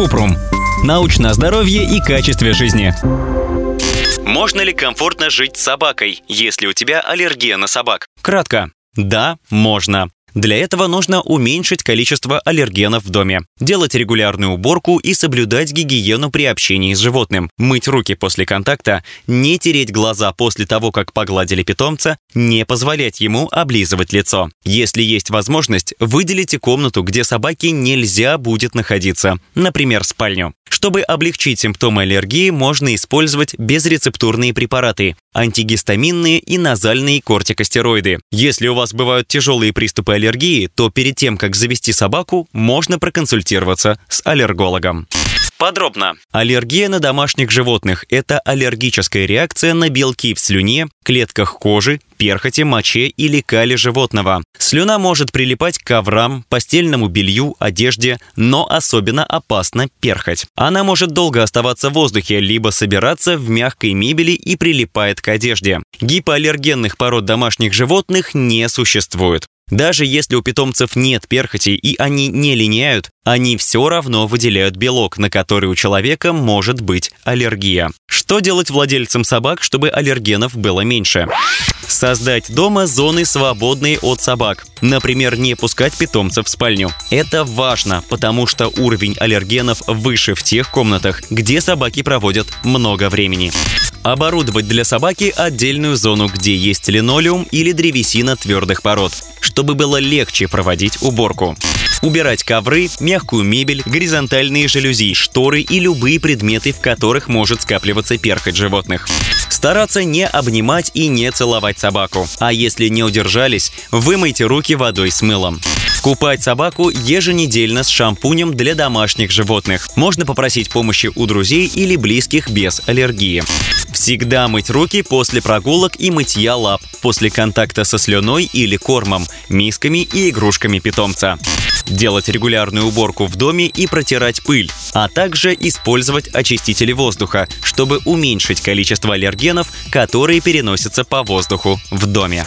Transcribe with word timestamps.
Купрум. 0.00 0.34
Научное 0.82 1.34
здоровье 1.34 1.84
и 1.84 2.00
качестве 2.00 2.54
жизни. 2.54 2.94
Можно 4.26 4.62
ли 4.62 4.72
комфортно 4.72 5.28
жить 5.28 5.58
с 5.58 5.62
собакой, 5.62 6.22
если 6.26 6.66
у 6.68 6.72
тебя 6.72 7.02
аллергия 7.02 7.58
на 7.58 7.66
собак? 7.66 8.06
Кратко. 8.22 8.70
Да, 8.96 9.36
можно. 9.50 10.08
Для 10.34 10.56
этого 10.56 10.86
нужно 10.86 11.20
уменьшить 11.22 11.82
количество 11.82 12.40
аллергенов 12.40 13.04
в 13.04 13.10
доме, 13.10 13.42
делать 13.58 13.94
регулярную 13.94 14.52
уборку 14.52 14.98
и 14.98 15.14
соблюдать 15.14 15.72
гигиену 15.72 16.30
при 16.30 16.44
общении 16.44 16.94
с 16.94 16.98
животным, 16.98 17.50
мыть 17.58 17.88
руки 17.88 18.14
после 18.14 18.46
контакта, 18.46 19.04
не 19.26 19.58
тереть 19.58 19.92
глаза 19.92 20.32
после 20.32 20.66
того, 20.66 20.92
как 20.92 21.12
погладили 21.12 21.62
питомца, 21.62 22.18
не 22.34 22.64
позволять 22.64 23.20
ему 23.20 23.48
облизывать 23.50 24.12
лицо. 24.12 24.50
Если 24.64 25.02
есть 25.02 25.30
возможность, 25.30 25.94
выделите 25.98 26.58
комнату, 26.58 27.02
где 27.02 27.24
собаке 27.24 27.70
нельзя 27.72 28.38
будет 28.38 28.74
находиться, 28.74 29.38
например, 29.54 30.04
спальню. 30.04 30.54
Чтобы 30.68 31.02
облегчить 31.02 31.58
симптомы 31.58 32.02
аллергии, 32.02 32.50
можно 32.50 32.94
использовать 32.94 33.58
безрецептурные 33.58 34.54
препараты, 34.54 35.16
антигистаминные 35.34 36.38
и 36.38 36.58
назальные 36.58 37.20
кортикостероиды. 37.20 38.20
Если 38.30 38.68
у 38.68 38.74
вас 38.74 38.94
бывают 38.94 39.26
тяжелые 39.26 39.72
приступы 39.72 40.14
аллергии, 40.20 40.66
то 40.66 40.90
перед 40.90 41.16
тем, 41.16 41.38
как 41.38 41.56
завести 41.56 41.92
собаку, 41.92 42.46
можно 42.52 42.98
проконсультироваться 42.98 43.98
с 44.08 44.20
аллергологом. 44.24 45.08
Подробно. 45.60 46.14
Аллергия 46.32 46.88
на 46.88 47.00
домашних 47.00 47.50
животных– 47.50 48.06
это 48.08 48.38
аллергическая 48.40 49.26
реакция 49.26 49.74
на 49.74 49.90
белки 49.90 50.32
в 50.32 50.40
слюне, 50.40 50.88
клетках 51.04 51.58
кожи, 51.58 52.00
перхоти, 52.16 52.64
моче 52.64 53.08
или 53.08 53.42
кале 53.42 53.76
животного. 53.76 54.42
Слюна 54.56 54.98
может 54.98 55.32
прилипать 55.32 55.76
к 55.76 55.84
коврам, 55.84 56.46
постельному 56.48 57.08
белью, 57.08 57.56
одежде, 57.58 58.18
но 58.36 58.66
особенно 58.70 59.22
опасна 59.22 59.88
перхоть. 60.00 60.46
Она 60.56 60.82
может 60.82 61.10
долго 61.10 61.42
оставаться 61.42 61.90
в 61.90 61.92
воздухе, 61.92 62.40
либо 62.40 62.70
собираться 62.70 63.36
в 63.36 63.50
мягкой 63.50 63.92
мебели 63.92 64.32
и 64.32 64.56
прилипает 64.56 65.20
к 65.20 65.28
одежде. 65.28 65.80
Гипоаллергенных 66.00 66.96
пород 66.96 67.26
домашних 67.26 67.74
животных 67.74 68.32
не 68.32 68.66
существует. 68.70 69.46
Даже 69.70 70.04
если 70.04 70.34
у 70.34 70.42
питомцев 70.42 70.96
нет 70.96 71.26
перхоти 71.28 71.74
и 71.74 71.96
они 71.96 72.28
не 72.28 72.54
линяют, 72.54 73.10
они 73.24 73.56
все 73.56 73.88
равно 73.88 74.26
выделяют 74.26 74.76
белок, 74.76 75.18
на 75.18 75.30
который 75.30 75.68
у 75.68 75.74
человека 75.74 76.32
может 76.32 76.80
быть 76.80 77.12
аллергия. 77.24 77.90
Что 78.06 78.40
делать 78.40 78.70
владельцам 78.70 79.24
собак, 79.24 79.62
чтобы 79.62 79.88
аллергенов 79.88 80.56
было 80.56 80.80
меньше? 80.80 81.28
Создать 81.86 82.52
дома 82.54 82.86
зоны, 82.86 83.24
свободные 83.24 83.98
от 83.98 84.20
собак. 84.20 84.66
Например, 84.80 85.36
не 85.36 85.54
пускать 85.54 85.96
питомцев 85.96 86.46
в 86.46 86.48
спальню. 86.48 86.90
Это 87.10 87.44
важно, 87.44 88.02
потому 88.08 88.46
что 88.46 88.68
уровень 88.68 89.16
аллергенов 89.18 89.82
выше 89.86 90.34
в 90.34 90.42
тех 90.42 90.70
комнатах, 90.70 91.22
где 91.30 91.60
собаки 91.60 92.02
проводят 92.02 92.46
много 92.64 93.10
времени. 93.10 93.52
Оборудовать 94.02 94.66
для 94.66 94.84
собаки 94.84 95.32
отдельную 95.36 95.94
зону, 95.94 96.28
где 96.28 96.56
есть 96.56 96.88
линолеум 96.88 97.46
или 97.50 97.72
древесина 97.72 98.34
твердых 98.34 98.80
пород, 98.80 99.12
чтобы 99.40 99.74
было 99.74 99.98
легче 99.98 100.48
проводить 100.48 101.02
уборку. 101.02 101.54
Убирать 102.00 102.42
ковры, 102.42 102.88
мягкую 102.98 103.44
мебель, 103.44 103.82
горизонтальные 103.84 104.68
жалюзи, 104.68 105.12
шторы 105.12 105.60
и 105.60 105.80
любые 105.80 106.18
предметы, 106.18 106.72
в 106.72 106.80
которых 106.80 107.28
может 107.28 107.60
скапливаться 107.60 108.16
перхоть 108.16 108.56
животных. 108.56 109.06
Стараться 109.50 110.04
не 110.04 110.26
обнимать 110.26 110.90
и 110.94 111.08
не 111.08 111.30
целовать 111.30 111.78
собаку. 111.78 112.26
А 112.38 112.52
если 112.52 112.88
не 112.88 113.02
удержались, 113.02 113.72
вымойте 113.90 114.44
руки 114.44 114.74
водой 114.74 115.10
с 115.10 115.20
мылом. 115.20 115.60
Купать 116.02 116.42
собаку 116.42 116.88
еженедельно 116.88 117.82
с 117.82 117.88
шампунем 117.88 118.54
для 118.54 118.74
домашних 118.74 119.30
животных. 119.30 119.90
Можно 119.96 120.24
попросить 120.24 120.70
помощи 120.70 121.10
у 121.14 121.26
друзей 121.26 121.66
или 121.66 121.96
близких 121.96 122.48
без 122.48 122.80
аллергии. 122.86 123.42
Всегда 123.92 124.48
мыть 124.48 124.70
руки 124.70 125.02
после 125.02 125.42
прогулок 125.42 126.00
и 126.00 126.10
мытья 126.10 126.56
лап, 126.56 126.80
после 127.02 127.30
контакта 127.30 127.84
со 127.84 127.98
слюной 127.98 128.48
или 128.50 128.76
кормом, 128.76 129.26
мисками 129.50 129.98
и 129.98 130.30
игрушками 130.30 130.78
питомца 130.78 131.38
делать 131.90 132.28
регулярную 132.28 132.86
уборку 132.86 133.26
в 133.26 133.36
доме 133.36 133.66
и 133.66 133.86
протирать 133.86 134.42
пыль, 134.42 134.70
а 134.92 135.08
также 135.08 135.54
использовать 135.58 136.28
очистители 136.28 136.92
воздуха, 136.92 137.48
чтобы 137.62 138.00
уменьшить 138.04 138.60
количество 138.60 139.14
аллергенов, 139.14 139.68
которые 139.90 140.40
переносятся 140.40 141.04
по 141.04 141.22
воздуху 141.22 141.80
в 141.90 142.06
доме. 142.06 142.46